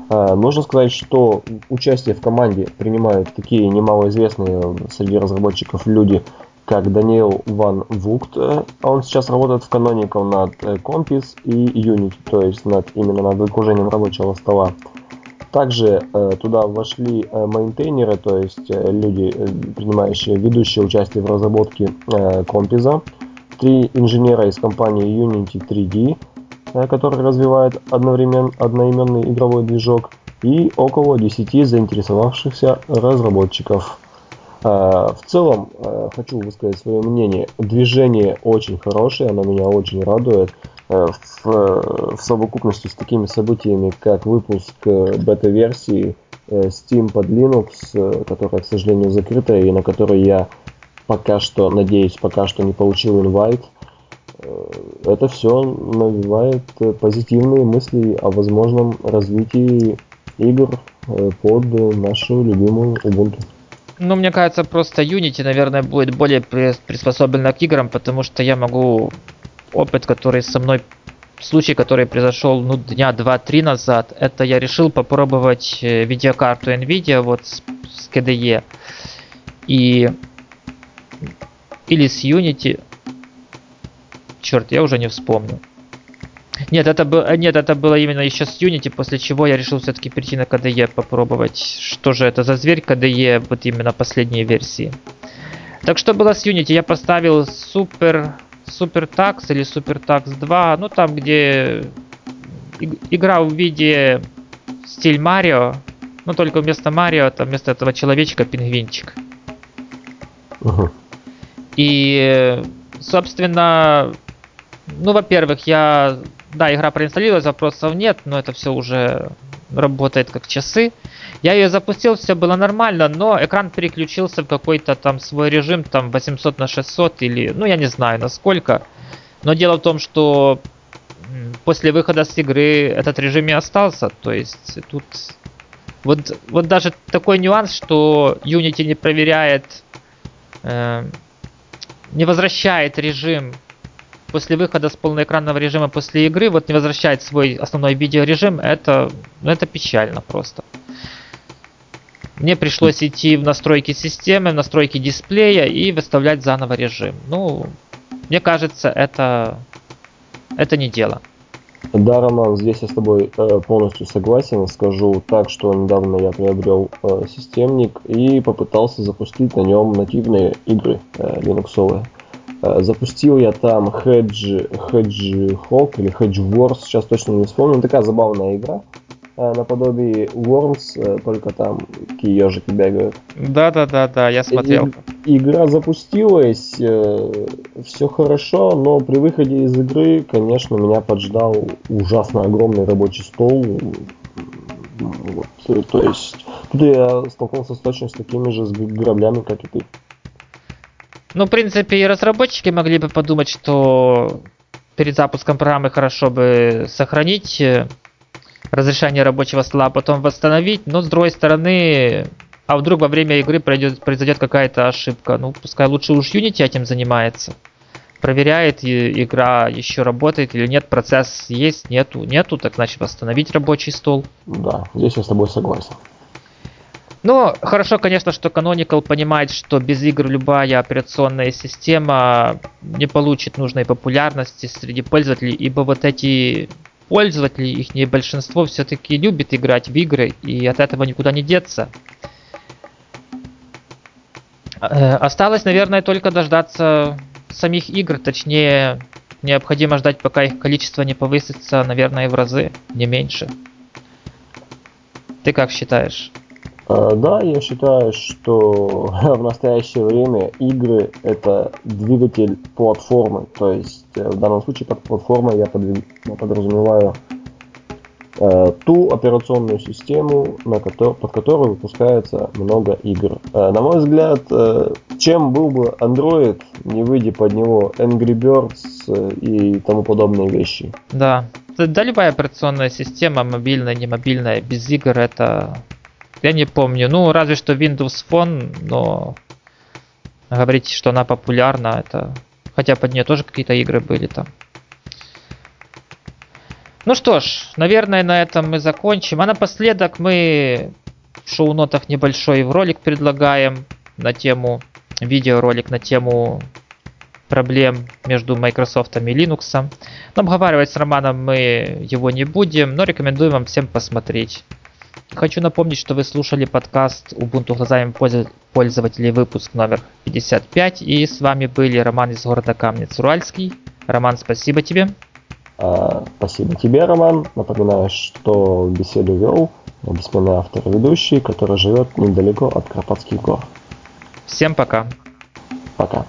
Нужно 0.09 0.63
сказать, 0.63 0.93
что 0.93 1.43
участие 1.69 2.15
в 2.15 2.21
команде 2.21 2.69
принимают 2.79 3.35
такие 3.35 3.67
немалоизвестные 3.69 4.77
среди 4.91 5.19
разработчиков 5.19 5.87
люди, 5.87 6.23
как 6.65 6.93
Даниэл 6.93 7.43
Ван 7.47 7.85
Вукт. 7.89 8.37
Он 8.83 9.03
сейчас 9.03 9.31
работает 9.31 9.65
в 9.65 9.71
Canonical 9.71 10.25
над 10.25 10.55
Compis 10.83 11.37
и 11.45 11.67
Unity, 11.67 12.15
то 12.25 12.43
есть 12.43 12.65
над, 12.65 12.89
именно 12.95 13.23
над 13.23 13.41
окружением 13.41 13.89
рабочего 13.89 14.35
стола. 14.35 14.73
Также 15.57 16.03
э, 16.13 16.33
туда 16.39 16.67
вошли 16.67 17.25
э, 17.31 17.47
мейнтейнеры, 17.47 18.19
то 18.19 18.37
есть 18.37 18.71
э, 18.71 18.93
люди, 18.93 19.33
э, 19.35 19.47
принимающие 19.75 20.37
ведущее 20.37 20.85
участие 20.85 21.25
в 21.25 21.27
разработке 21.31 21.89
э, 22.13 22.45
компиза, 22.45 23.01
три 23.59 23.91
инженера 23.95 24.47
из 24.49 24.57
компании 24.57 25.07
Unity 25.07 25.67
3D, 25.67 26.13
э, 26.13 26.36
который 26.73 27.21
развивает 27.21 27.81
одновременно 27.91 28.51
одноименный 28.59 29.23
игровой 29.23 29.65
движок, 29.65 30.11
и 30.43 30.71
около 30.77 31.19
10 31.19 31.67
заинтересовавшихся 31.67 32.81
разработчиков. 32.89 33.99
Э, 34.63 35.09
в 35.19 35.19
целом, 35.27 35.71
э, 35.79 36.11
хочу 36.15 36.39
высказать 36.41 36.79
свое 36.79 37.01
мнение. 37.01 37.49
Движение 37.59 38.37
очень 38.43 38.79
хорошее, 38.79 39.31
оно 39.31 39.43
меня 39.45 39.65
очень 39.65 40.03
радует. 40.03 40.53
Э, 40.89 41.09
в, 41.43 42.17
в 42.17 42.21
совокупности 42.21 42.87
с 42.87 42.95
такими 42.95 43.27
событиями, 43.27 43.93
как 43.99 44.25
выпуск 44.25 44.75
э, 44.85 45.17
бета-версии 45.19 46.15
э, 46.49 46.69
Steam 46.69 47.11
под 47.11 47.27
Linux, 47.27 48.25
которая, 48.25 48.63
к 48.63 48.67
сожалению, 48.67 49.11
закрытая 49.11 49.63
и 49.63 49.73
на 49.73 49.83
которой 49.83 50.23
я 50.23 50.49
пока 51.09 51.41
что, 51.41 51.71
надеюсь, 51.71 52.17
пока 52.21 52.47
что 52.47 52.63
не 52.63 52.73
получил 52.73 53.21
инвайт, 53.21 53.65
это 55.05 55.29
все 55.29 55.63
навевает 55.63 56.63
позитивные 57.01 57.65
мысли 57.65 58.17
о 58.21 58.31
возможном 58.31 58.99
развитии 59.03 59.97
игр 60.39 60.79
под 61.43 61.65
нашу 61.97 62.43
любимую 62.45 62.97
Ubuntu. 63.05 63.39
Ну, 63.99 64.15
мне 64.15 64.31
кажется, 64.31 64.65
просто 64.65 65.03
Unity, 65.03 65.43
наверное, 65.43 65.83
будет 65.83 66.15
более 66.15 66.43
приспособлена 66.43 67.53
к 67.53 67.63
играм, 67.63 67.89
потому 67.89 68.23
что 68.23 68.43
я 68.43 68.55
могу 68.55 69.11
опыт, 69.73 70.05
который 70.05 70.43
со 70.43 70.61
мной 70.61 70.83
случай, 71.41 71.75
который 71.75 72.07
произошел 72.07 72.61
ну, 72.61 72.77
дня 72.77 73.13
два-три 73.13 73.63
назад, 73.63 74.13
это 74.19 74.45
я 74.45 74.59
решил 74.59 74.91
попробовать 74.91 75.79
э, 75.83 76.05
видеокарту 76.05 76.73
NVIDIA 76.73 77.21
вот 77.21 77.47
с, 77.47 77.63
с 77.91 78.11
KDE 78.13 78.63
и 79.67 80.11
или 81.89 82.07
с 82.09 82.25
Unity. 82.25 82.81
Черт, 84.47 84.71
я 84.71 84.85
уже 84.85 84.97
не 84.97 85.09
вспомню. 85.09 85.59
Нет, 86.71 86.87
это 86.87 87.05
было, 87.05 87.37
нет, 87.37 87.57
это 87.57 87.75
было 87.75 87.97
именно 87.99 88.21
еще 88.21 88.47
с 88.47 88.63
Unity, 88.63 88.91
после 88.91 89.19
чего 89.19 89.45
я 89.45 89.57
решил 89.57 89.81
все-таки 89.81 90.09
перейти 90.09 90.37
на 90.37 90.43
KDE, 90.43 90.89
попробовать, 90.95 91.59
что 91.59 92.13
же 92.13 92.27
это 92.27 92.45
за 92.45 92.55
зверь 92.55 92.79
KDE, 92.79 93.45
вот 93.51 93.67
именно 93.67 93.93
последние 93.93 94.45
версии. 94.45 94.93
Так 95.83 95.99
что 95.99 96.15
было 96.15 96.33
с 96.33 96.47
Unity? 96.47 96.73
Я 96.73 96.85
поставил 96.85 97.45
супер 97.45 98.35
Super 98.67 99.11
Tax 99.13 99.47
или 99.49 99.63
Super 99.63 100.01
Tax 100.01 100.39
2, 100.39 100.77
ну 100.77 100.89
там, 100.91 101.17
где 101.17 101.83
игра 103.11 103.43
в 103.43 103.53
виде 103.53 104.23
стиль 104.87 105.21
Марио, 105.21 105.75
но 106.25 106.35
только 106.35 106.61
вместо 106.61 106.93
Марио, 106.93 107.31
там 107.31 107.49
вместо 107.49 107.73
этого 107.73 107.93
человечка 107.93 108.45
пингвинчик. 108.45 109.13
Uh-huh. 110.61 110.89
И, 111.75 112.63
собственно, 113.01 114.15
ну, 114.87 115.13
во-первых, 115.13 115.67
я, 115.67 116.19
да, 116.55 116.75
игра 116.75 116.91
проинсталлировалась, 116.91 117.45
вопросов 117.45 117.95
нет, 117.95 118.19
но 118.25 118.39
это 118.39 118.53
все 118.53 118.73
уже 118.73 119.31
работает 119.75 120.31
как 120.31 120.47
часы. 120.47 120.93
Я 121.43 121.53
ее 121.55 121.69
запустил, 121.69 122.15
все 122.15 122.35
было 122.35 122.57
нормально, 122.57 123.09
но 123.09 123.39
экран 123.43 123.71
переключился 123.71 124.43
в 124.43 124.47
какой-то 124.47 124.95
там 124.95 125.19
свой 125.19 125.51
режим, 125.51 125.83
там 125.83 126.11
800 126.11 126.59
на 126.59 126.67
600 126.67 127.23
или, 127.23 127.53
ну 127.55 127.67
я 127.67 127.77
не 127.77 127.87
знаю 127.87 128.21
насколько. 128.21 128.83
Но 129.43 129.55
дело 129.55 129.77
в 129.77 129.83
том, 129.83 129.99
что 129.99 130.61
после 131.65 131.93
выхода 131.93 132.25
с 132.25 132.39
игры 132.39 132.89
этот 132.89 133.19
режим 133.19 133.49
и 133.49 133.53
остался, 133.53 134.11
то 134.23 134.33
есть 134.33 134.79
тут 134.89 135.05
вот, 136.05 136.39
вот 136.49 136.69
даже 136.69 136.93
такой 137.07 137.39
нюанс, 137.39 137.75
что 137.75 138.39
Unity 138.45 138.85
не 138.85 138.95
проверяет, 138.95 139.83
э, 140.63 141.05
не 142.13 142.25
возвращает 142.25 142.99
режим 142.99 143.53
после 144.27 144.57
выхода 144.57 144.89
с 144.89 144.97
полноэкранного 144.97 145.59
режима 145.59 145.89
после 145.89 146.27
игры, 146.27 146.51
вот 146.51 146.69
не 146.69 146.75
возвращает 146.75 147.23
свой 147.23 147.55
основной 147.55 147.95
видеорежим, 147.95 148.61
это, 148.61 149.11
ну, 149.43 149.51
это 149.51 149.67
печально 149.67 150.21
просто. 150.21 150.65
Мне 152.37 152.55
пришлось 152.55 153.03
идти 153.03 153.37
в 153.37 153.43
настройки 153.43 153.93
системы, 153.93 154.51
в 154.51 154.55
настройки 154.55 154.99
дисплея 154.99 155.65
и 155.65 155.91
выставлять 155.91 156.43
заново 156.43 156.75
режим. 156.75 157.15
Ну, 157.29 157.67
мне 158.29 158.41
кажется, 158.41 158.91
это, 158.91 159.59
это 160.59 160.77
не 160.77 160.91
дело. 160.91 161.23
Да, 161.93 162.21
Роман, 162.21 162.57
здесь 162.57 162.79
я 162.83 162.89
с 162.89 162.93
тобой 162.95 163.31
э, 163.37 163.61
полностью 163.67 164.07
согласен. 164.07 164.67
Скажу 164.67 165.23
так, 165.27 165.49
что 165.49 165.73
недавно 165.73 166.17
я 166.17 166.31
приобрел 166.31 166.91
э, 167.03 167.23
системник 167.29 168.01
и 168.07 168.41
попытался 168.41 169.03
запустить 169.03 169.55
на 169.57 169.61
нем 169.61 169.93
нативные 169.93 170.57
игры 170.67 171.01
э, 171.19 171.41
линуксовые. 171.41 172.05
Э, 172.63 172.83
запустил 172.83 173.39
я 173.39 173.53
там 173.53 173.89
Hedge, 173.89 174.69
Hedgehog 174.71 175.95
или 175.99 176.11
Hedge 176.11 176.51
Wars, 176.51 176.81
сейчас 176.83 177.05
точно 177.05 177.33
не 177.33 177.45
вспомню. 177.45 177.81
Такая 177.81 178.03
забавная 178.03 178.57
игра. 178.57 178.83
Э, 179.39 179.53
наподобие 179.55 180.27
Worms, 180.29 180.97
э, 180.97 181.19
только 181.23 181.53
там 181.53 181.81
такие 182.09 182.37
ежики 182.37 182.71
бегают. 182.71 183.15
Да, 183.35 183.71
да, 183.71 183.85
да, 183.87 184.09
да, 184.09 184.31
я 184.31 184.43
смотрел. 184.43 184.89
И, 185.27 185.37
игра 185.37 185.67
запустилась, 185.67 186.77
э, 186.81 187.47
все 187.85 188.09
хорошо, 188.09 188.75
но 188.75 188.99
при 189.01 189.19
выходе 189.19 189.65
из 189.65 189.77
игры, 189.77 190.23
конечно, 190.23 190.77
меня 190.77 191.03
поджидал 191.03 191.55
ужасно 191.91 192.43
огромный 192.43 192.87
рабочий 192.87 193.25
стол. 193.25 193.63
Вот, 194.99 195.87
то 195.91 196.03
есть 196.03 196.47
тут 196.73 196.81
я 196.81 197.23
столкнулся 197.29 197.75
с 197.75 197.79
точно 197.79 198.09
с 198.09 198.13
такими 198.13 198.49
же 198.49 198.65
граблями, 198.65 199.41
как 199.41 199.63
и 199.65 199.67
ты. 199.67 199.85
Ну, 201.37 201.45
в 201.45 201.51
принципе, 201.51 201.99
и 201.99 202.07
разработчики 202.07 202.71
могли 202.71 202.97
бы 202.97 203.11
подумать, 203.11 203.51
что 203.51 204.41
перед 204.97 205.17
запуском 205.17 205.59
программы 205.59 205.91
хорошо 205.91 206.31
бы 206.31 206.87
сохранить 206.89 207.63
разрешение 208.71 209.23
рабочего 209.23 209.61
стола, 209.61 209.85
а 209.85 209.91
потом 209.91 210.23
восстановить. 210.23 210.87
Но 210.87 211.03
с 211.03 211.09
другой 211.09 211.31
стороны, 211.31 212.27
а 212.67 212.79
вдруг 212.79 213.03
во 213.03 213.09
время 213.09 213.39
игры 213.39 213.61
пройдет, 213.61 214.01
произойдет 214.01 214.39
какая-то 214.39 214.89
ошибка. 214.89 215.37
Ну, 215.37 215.53
пускай 215.53 215.87
лучше 215.89 216.15
уж 216.15 216.35
Unity 216.35 216.65
этим 216.65 216.87
занимается. 216.87 217.53
Проверяет, 218.23 218.83
и 218.83 219.23
игра 219.23 219.69
еще 219.69 220.05
работает 220.05 220.55
или 220.55 220.67
нет, 220.67 220.89
процесс 220.89 221.51
есть, 221.51 221.91
нету, 221.91 222.25
нету, 222.25 222.57
так 222.57 222.77
значит 222.77 222.99
восстановить 222.99 223.51
рабочий 223.51 223.93
стол. 223.93 224.25
Да, 224.47 224.85
здесь 224.95 225.19
я 225.19 225.23
с 225.23 225.27
тобой 225.27 225.51
согласен. 225.51 225.97
Ну, 227.27 227.53
хорошо, 227.61 227.99
конечно, 227.99 228.31
что 228.31 228.51
Canonical 228.51 229.03
понимает, 229.03 229.51
что 229.51 229.81
без 229.81 230.01
игр 230.05 230.29
любая 230.29 230.79
операционная 230.79 231.51
система 231.51 232.61
не 232.83 233.09
получит 233.09 233.59
нужной 233.59 233.85
популярности 233.85 234.67
среди 234.67 235.03
пользователей, 235.03 235.53
ибо 235.53 235.81
вот 235.81 236.05
эти 236.05 236.69
пользователи, 237.09 237.67
их 237.67 237.97
не 237.97 238.07
большинство 238.07 238.65
все-таки 238.67 239.17
любит 239.19 239.53
играть 239.53 239.89
в 239.89 239.97
игры, 239.97 240.35
и 240.43 240.65
от 240.69 240.79
этого 240.79 241.03
никуда 241.03 241.33
не 241.33 241.43
деться. 241.43 241.89
Э, 244.81 245.17
осталось, 245.17 245.65
наверное, 245.65 246.03
только 246.03 246.31
дождаться 246.31 247.19
самих 247.49 247.91
игр, 247.91 248.21
точнее, 248.21 249.01
необходимо 249.43 249.99
ждать, 249.99 250.19
пока 250.19 250.45
их 250.45 250.61
количество 250.61 251.03
не 251.03 251.15
повысится, 251.15 251.83
наверное, 251.83 252.29
в 252.29 252.37
разы, 252.37 252.71
не 252.95 253.07
меньше. 253.07 253.49
Ты 255.43 255.53
как 255.53 255.73
считаешь? 255.73 256.31
Э, 256.89 257.13
да, 257.17 257.41
я 257.41 257.61
считаю, 257.61 258.13
что 258.13 259.11
в 259.23 259.43
настоящее 259.43 260.05
время 260.05 260.51
игры 260.59 261.11
это 261.23 261.73
двигатель 261.85 262.57
платформы. 262.77 263.47
То 263.59 263.73
есть 263.73 264.07
э, 264.15 264.29
в 264.29 264.39
данном 264.39 264.63
случае 264.63 264.87
под 264.87 265.03
платформой 265.03 265.59
я 265.59 265.67
подразумеваю 265.67 267.15
э, 268.39 268.73
ту 268.85 269.11
операционную 269.11 269.81
систему, 269.81 270.57
на 270.65 270.79
котор, 270.79 271.15
под 271.15 271.33
которую 271.33 271.71
выпускается 271.71 272.51
много 272.55 272.93
игр. 273.03 273.39
Э, 273.53 273.73
на 273.73 273.81
мой 273.81 273.99
взгляд, 273.99 274.43
чем 275.19 275.53
был 275.53 275.71
бы 275.71 275.95
Android, 275.99 276.63
не 276.85 277.03
выйдя 277.03 277.33
под 277.33 277.53
него 277.53 277.93
Angry 277.99 278.35
Birds 278.35 279.41
и 279.41 279.81
тому 279.81 280.03
подобные 280.03 280.49
вещи. 280.49 280.93
Да. 281.11 281.45
Да, 281.79 282.05
любая 282.05 282.31
операционная 282.31 282.89
система, 282.89 283.45
мобильная, 283.45 283.95
не 283.95 284.07
мобильная, 284.07 284.63
без 284.63 284.89
игр 284.89 285.19
это 285.19 285.77
я 286.47 286.53
не 286.53 286.65
помню. 286.65 287.09
Ну, 287.09 287.33
разве 287.33 287.57
что 287.57 287.73
Windows 287.73 288.25
Phone, 288.31 288.77
но 288.81 289.35
говорить, 290.49 290.89
что 290.89 291.11
она 291.11 291.25
популярна, 291.25 292.05
это... 292.07 292.33
Хотя 292.77 292.95
под 292.95 293.15
нее 293.15 293.25
тоже 293.25 293.43
какие-то 293.43 293.75
игры 293.75 294.01
были 294.01 294.27
там. 294.27 294.47
Ну 297.05 297.15
что 297.15 297.41
ж, 297.41 297.71
наверное, 297.77 298.23
на 298.23 298.43
этом 298.43 298.71
мы 298.71 298.79
закончим. 298.79 299.41
А 299.41 299.47
напоследок 299.47 300.19
мы 300.19 300.93
в 301.45 301.53
шоу-нотах 301.53 302.09
небольшой 302.09 302.63
ролик 302.63 303.01
предлагаем 303.01 303.85
на 304.17 304.33
тему, 304.33 304.81
видеоролик 305.21 305.91
на 305.91 305.99
тему 305.99 306.61
проблем 307.49 308.07
между 308.27 308.57
Microsoft 308.57 309.17
и 309.17 309.21
Linux. 309.21 309.89
Но 310.37 310.43
обговаривать 310.43 310.91
с 310.91 310.97
Романом 310.97 311.45
мы 311.45 312.07
его 312.09 312.31
не 312.31 312.45
будем, 312.45 312.95
но 312.95 313.05
рекомендуем 313.05 313.53
вам 313.53 313.65
всем 313.65 313.87
посмотреть. 313.87 314.65
Хочу 315.35 315.61
напомнить, 315.61 315.99
что 315.99 316.15
вы 316.15 316.25
слушали 316.25 316.65
подкаст 316.65 317.33
Ubuntu 317.33 317.75
глазами 317.75 318.13
пользователей, 318.73 319.31
выпуск 319.33 319.75
номер 319.75 320.01
55. 320.25 321.03
И 321.03 321.27
с 321.27 321.41
вами 321.41 321.67
были 321.67 321.99
Роман 321.99 322.31
из 322.31 322.43
города 322.45 322.75
Камнец-Уральский. 322.75 323.73
Роман, 324.07 324.39
спасибо 324.39 324.83
тебе. 324.83 325.09
А, 325.79 326.25
спасибо 326.39 326.75
тебе, 326.77 327.05
Роман. 327.05 327.47
Напоминаю, 327.55 328.09
что 328.09 328.89
беседу 328.97 329.37
вел 329.37 329.71
бессменный 330.03 330.57
автор 330.57 330.83
и 330.85 330.91
ведущий, 330.91 331.41
который 331.41 331.77
живет 331.77 332.17
недалеко 332.17 332.69
от 332.69 332.89
Карпатских 332.89 333.41
гор. 333.43 333.61
Всем 334.47 334.75
пока. 334.75 335.07
Пока. 335.97 336.25